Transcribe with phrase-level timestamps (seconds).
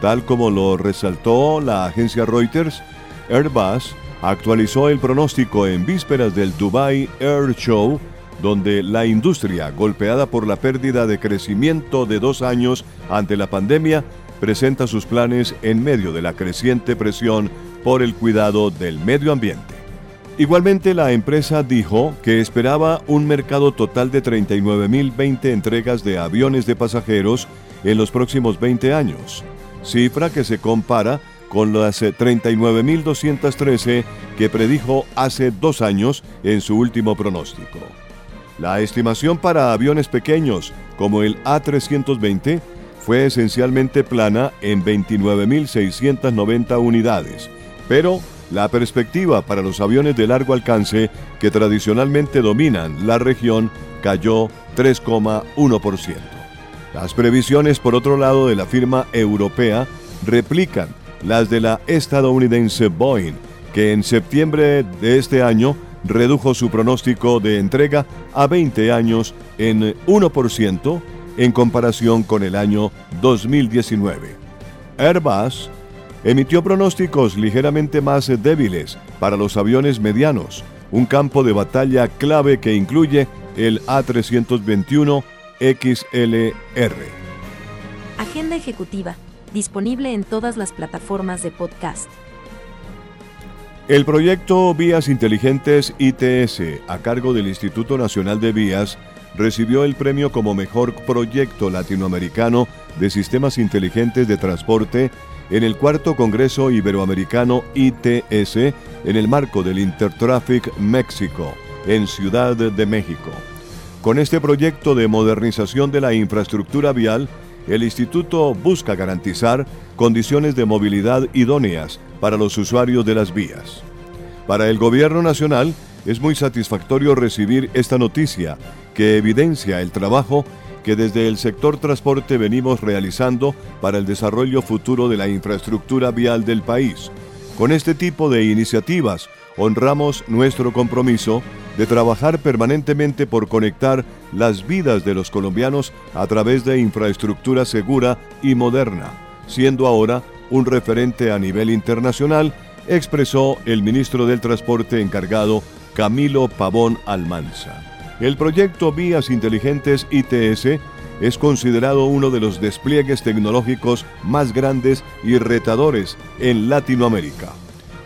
[0.00, 2.82] Tal como lo resaltó la agencia Reuters,
[3.30, 8.00] Airbus actualizó el pronóstico en vísperas del Dubai Air Show,
[8.40, 14.04] donde la industria, golpeada por la pérdida de crecimiento de dos años ante la pandemia,
[14.40, 17.48] presenta sus planes en medio de la creciente presión
[17.84, 19.81] por el cuidado del medio ambiente.
[20.38, 26.74] Igualmente, la empresa dijo que esperaba un mercado total de 39.020 entregas de aviones de
[26.74, 27.46] pasajeros
[27.84, 29.44] en los próximos 20 años,
[29.84, 31.20] cifra que se compara
[31.50, 34.04] con las 39.213 eh,
[34.38, 37.78] que predijo hace dos años en su último pronóstico.
[38.58, 42.62] La estimación para aviones pequeños como el A320
[43.00, 47.50] fue esencialmente plana en 29.690 unidades,
[47.86, 48.20] pero
[48.52, 51.10] la perspectiva para los aviones de largo alcance
[51.40, 53.70] que tradicionalmente dominan la región
[54.02, 56.16] cayó 3,1%.
[56.94, 59.86] Las previsiones, por otro lado, de la firma europea
[60.26, 60.88] replican
[61.24, 63.34] las de la estadounidense Boeing,
[63.72, 69.94] que en septiembre de este año redujo su pronóstico de entrega a 20 años en
[70.06, 71.00] 1%
[71.38, 72.90] en comparación con el año
[73.22, 74.36] 2019.
[74.98, 75.70] Airbus
[76.24, 82.74] emitió pronósticos ligeramente más débiles para los aviones medianos, un campo de batalla clave que
[82.74, 83.26] incluye
[83.56, 85.22] el A321
[85.60, 86.94] XLR.
[88.18, 89.16] Agenda ejecutiva,
[89.52, 92.08] disponible en todas las plataformas de podcast.
[93.88, 98.96] El proyecto Vías Inteligentes ITS, a cargo del Instituto Nacional de Vías,
[99.34, 102.68] recibió el premio como mejor proyecto latinoamericano
[103.00, 105.10] de sistemas inteligentes de transporte
[105.52, 111.52] en el cuarto Congreso Iberoamericano ITS en el marco del Intertraffic México,
[111.86, 113.30] en Ciudad de México.
[114.00, 117.28] Con este proyecto de modernización de la infraestructura vial,
[117.68, 123.82] el instituto busca garantizar condiciones de movilidad idóneas para los usuarios de las vías.
[124.46, 125.74] Para el Gobierno Nacional
[126.06, 128.56] es muy satisfactorio recibir esta noticia
[128.94, 130.46] que evidencia el trabajo
[130.84, 136.44] que desde el sector transporte venimos realizando para el desarrollo futuro de la infraestructura vial
[136.44, 137.10] del país.
[137.56, 141.42] Con este tipo de iniciativas honramos nuestro compromiso
[141.76, 148.18] de trabajar permanentemente por conectar las vidas de los colombianos a través de infraestructura segura
[148.42, 149.12] y moderna,
[149.46, 152.54] siendo ahora un referente a nivel internacional,
[152.88, 155.62] expresó el ministro del Transporte encargado
[155.94, 157.91] Camilo Pavón Almanza.
[158.22, 160.78] El proyecto Vías Inteligentes ITS
[161.20, 167.52] es considerado uno de los despliegues tecnológicos más grandes y retadores en Latinoamérica.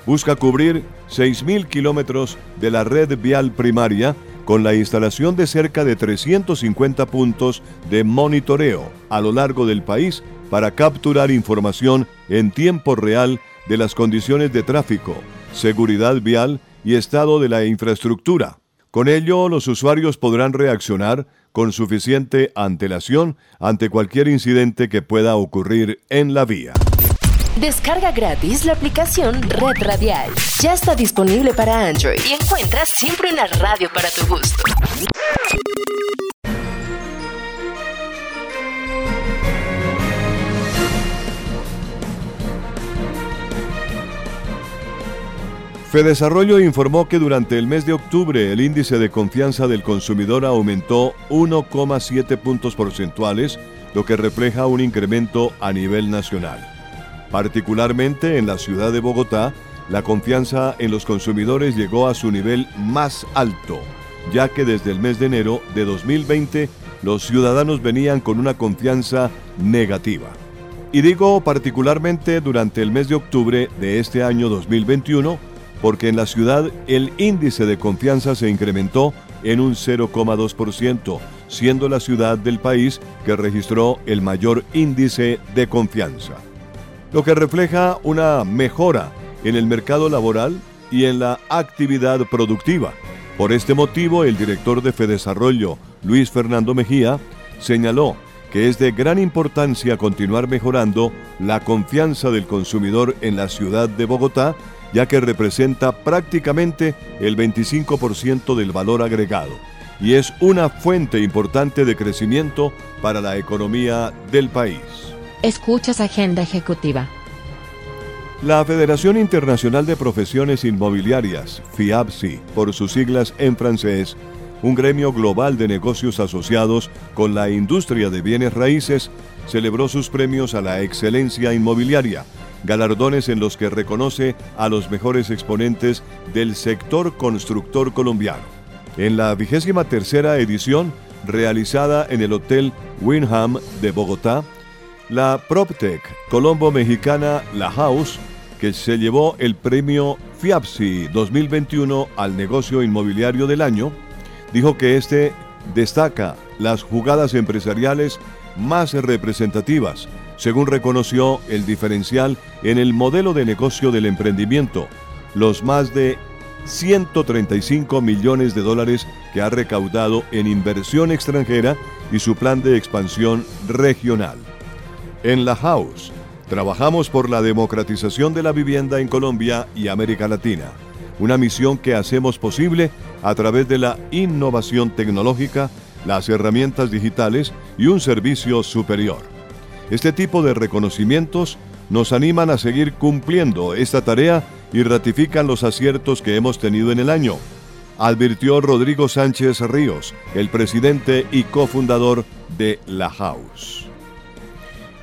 [0.07, 4.17] Busca cubrir 6.000 kilómetros de la red vial primaria
[4.47, 10.23] con la instalación de cerca de 350 puntos de monitoreo a lo largo del país
[10.49, 13.39] para capturar información en tiempo real
[13.69, 15.15] de las condiciones de tráfico,
[15.53, 18.57] seguridad vial y estado de la infraestructura
[18.97, 26.01] con ello, los usuarios podrán reaccionar con suficiente antelación ante cualquier incidente que pueda ocurrir
[26.09, 26.73] en la vía.
[27.61, 30.31] Descarga gratis la aplicación Red Radial.
[30.63, 34.65] Ya está disponible para Android y encuentras siempre una radio para tu gusto.
[45.97, 51.15] Fedesarrollo informó que durante el mes de octubre el índice de confianza del consumidor aumentó
[51.31, 53.59] 1,7 puntos porcentuales,
[53.95, 56.61] lo que refleja un incremento a nivel nacional.
[57.31, 59.55] Particularmente en la ciudad de Bogotá,
[59.89, 63.81] la confianza en los consumidores llegó a su nivel más alto,
[64.35, 66.69] ya que desde el mes de enero de 2020
[67.05, 70.29] los ciudadanos venían con una confianza negativa.
[70.93, 76.27] Y digo particularmente durante el mes de octubre de este año 2021, porque en la
[76.27, 81.19] ciudad el índice de confianza se incrementó en un 0,2%,
[81.49, 86.35] siendo la ciudad del país que registró el mayor índice de confianza,
[87.13, 89.13] lo que refleja una mejora
[89.45, 92.93] en el mercado laboral y en la actividad productiva.
[93.37, 97.19] Por este motivo, el director de Fedesarrollo, Luis Fernando Mejía,
[97.61, 98.17] señaló
[98.53, 104.07] que es de gran importancia continuar mejorando la confianza del consumidor en la ciudad de
[104.07, 104.55] Bogotá
[104.93, 109.53] ya que representa prácticamente el 25% del valor agregado
[110.01, 114.81] y es una fuente importante de crecimiento para la economía del país.
[115.43, 117.09] Escuchas Agenda Ejecutiva.
[118.43, 124.17] La Federación Internacional de Profesiones Inmobiliarias, FIAPSI, por sus siglas en francés,
[124.63, 129.11] un gremio global de negocios asociados con la industria de bienes raíces,
[129.47, 132.25] celebró sus premios a la excelencia inmobiliaria
[132.67, 136.03] galardones en los que reconoce a los mejores exponentes
[136.35, 138.43] del sector constructor colombiano.
[138.97, 140.93] En la vigésima tercera edición,
[141.25, 144.43] realizada en el Hotel Winham de Bogotá,
[145.09, 148.19] la PropTech Colombo Mexicana La House,
[148.61, 153.93] que se llevó el premio FIAPSI 2021 al negocio inmobiliario del año,
[154.53, 155.33] dijo que este
[155.75, 158.19] destaca las jugadas empresariales
[158.57, 164.89] más representativas, según reconoció el diferencial en el modelo de negocio del emprendimiento,
[165.35, 166.19] los más de
[166.67, 171.77] 135 millones de dólares que ha recaudado en inversión extranjera
[172.13, 174.37] y su plan de expansión regional.
[175.23, 176.13] En La House,
[176.49, 180.73] trabajamos por la democratización de la vivienda en Colombia y América Latina,
[181.19, 182.91] una misión que hacemos posible
[183.23, 185.71] a través de la innovación tecnológica,
[186.05, 189.36] las herramientas digitales y un servicio superior.
[189.91, 191.59] Este tipo de reconocimientos
[191.91, 196.99] nos animan a seguir cumpliendo esta tarea y ratifican los aciertos que hemos tenido en
[196.99, 197.37] el año,
[197.99, 202.25] advirtió Rodrigo Sánchez Ríos, el presidente y cofundador
[202.59, 203.87] de La House.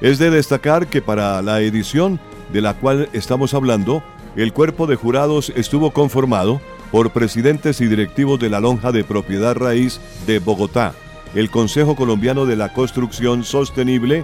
[0.01, 2.19] Es de destacar que para la edición
[2.51, 4.03] de la cual estamos hablando,
[4.35, 6.59] el cuerpo de jurados estuvo conformado
[6.91, 10.93] por presidentes y directivos de la Lonja de Propiedad Raíz de Bogotá,
[11.35, 14.23] el Consejo Colombiano de la Construcción Sostenible,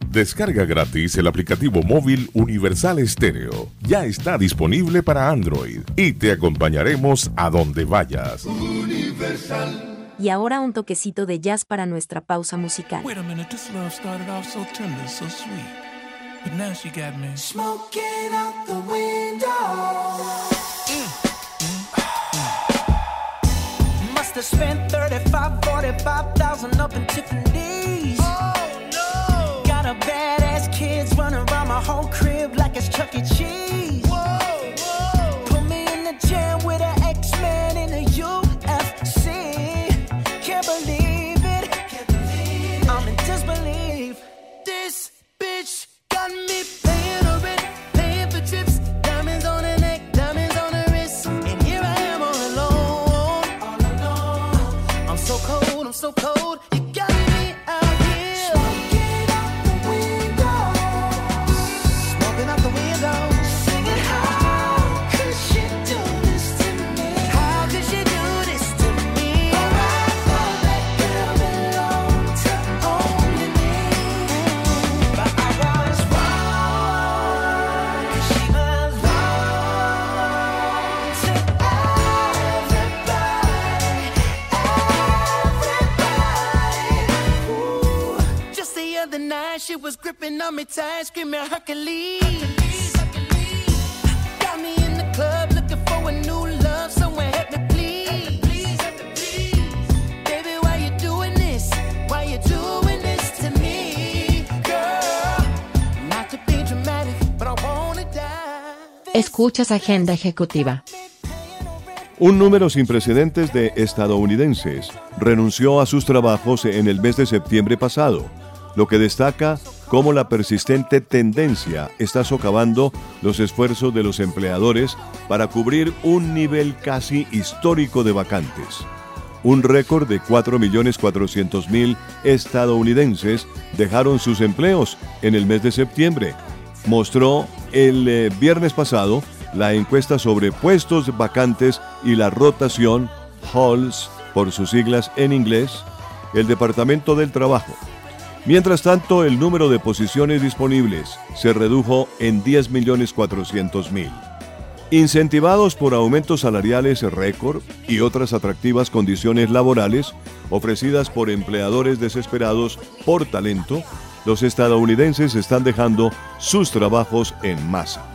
[0.09, 3.67] Descarga gratis el aplicativo móvil Universal Estéreo.
[3.81, 8.45] Ya está disponible para Android y te acompañaremos a donde vayas.
[8.45, 9.95] Universal.
[10.17, 13.03] Y ahora un toquecito de jazz para nuestra pausa musical.
[13.03, 15.65] Wait a minute, this love started off so tender, so sweet.
[16.45, 20.54] But now she got me smoking out the window.
[24.35, 28.17] Have spent 35, 45,000 up in Tiffany's.
[28.19, 29.63] Oh no!
[29.65, 33.21] Got a badass kids running around my whole crib like it's Chuck E.
[33.21, 33.34] Cheese.
[109.15, 110.83] Escuchas Agenda Ejecutiva.
[112.19, 117.77] Un número sin precedentes de estadounidenses renunció a sus trabajos en el mes de septiembre
[117.77, 118.25] pasado,
[118.75, 125.47] lo que destaca cómo la persistente tendencia está socavando los esfuerzos de los empleadores para
[125.47, 128.85] cubrir un nivel casi histórico de vacantes.
[129.43, 136.33] Un récord de 4.400.000 estadounidenses dejaron sus empleos en el mes de septiembre,
[136.87, 139.21] mostró el eh, viernes pasado
[139.53, 143.09] la encuesta sobre puestos vacantes y la rotación,
[143.53, 145.83] HALS por sus siglas en inglés,
[146.33, 147.73] el Departamento del Trabajo.
[148.45, 154.11] Mientras tanto, el número de posiciones disponibles se redujo en 10.400.000.
[154.91, 160.13] Incentivados por aumentos salariales récord y otras atractivas condiciones laborales
[160.51, 163.81] ofrecidas por empleadores desesperados por talento,
[164.25, 168.05] los estadounidenses están dejando sus trabajos en masa.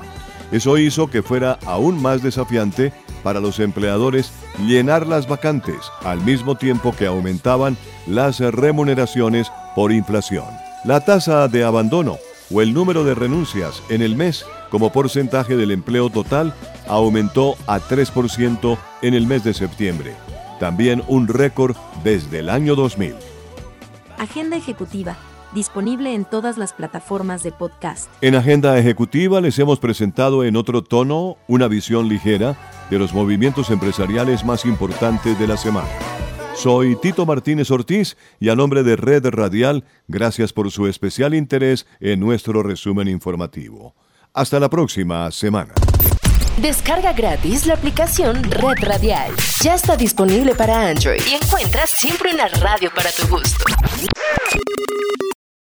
[0.52, 4.32] Eso hizo que fuera aún más desafiante para los empleadores
[4.66, 10.46] llenar las vacantes al mismo tiempo que aumentaban las remuneraciones por inflación.
[10.84, 12.18] La tasa de abandono
[12.52, 16.54] o el número de renuncias en el mes como porcentaje del empleo total
[16.88, 20.14] aumentó a 3% en el mes de septiembre,
[20.58, 23.14] también un récord desde el año 2000.
[24.18, 25.16] Agenda ejecutiva,
[25.52, 28.10] disponible en todas las plataformas de podcast.
[28.20, 32.56] En Agenda Ejecutiva les hemos presentado en otro tono una visión ligera
[32.90, 35.88] de los movimientos empresariales más importantes de la semana.
[36.54, 41.86] Soy Tito Martínez Ortiz y a nombre de Red Radial, gracias por su especial interés
[42.00, 43.94] en nuestro resumen informativo.
[44.34, 45.74] Hasta la próxima semana.
[46.60, 49.32] Descarga gratis la aplicación Red Radial.
[49.62, 53.64] Ya está disponible para Android y encuentras siempre una radio para tu gusto.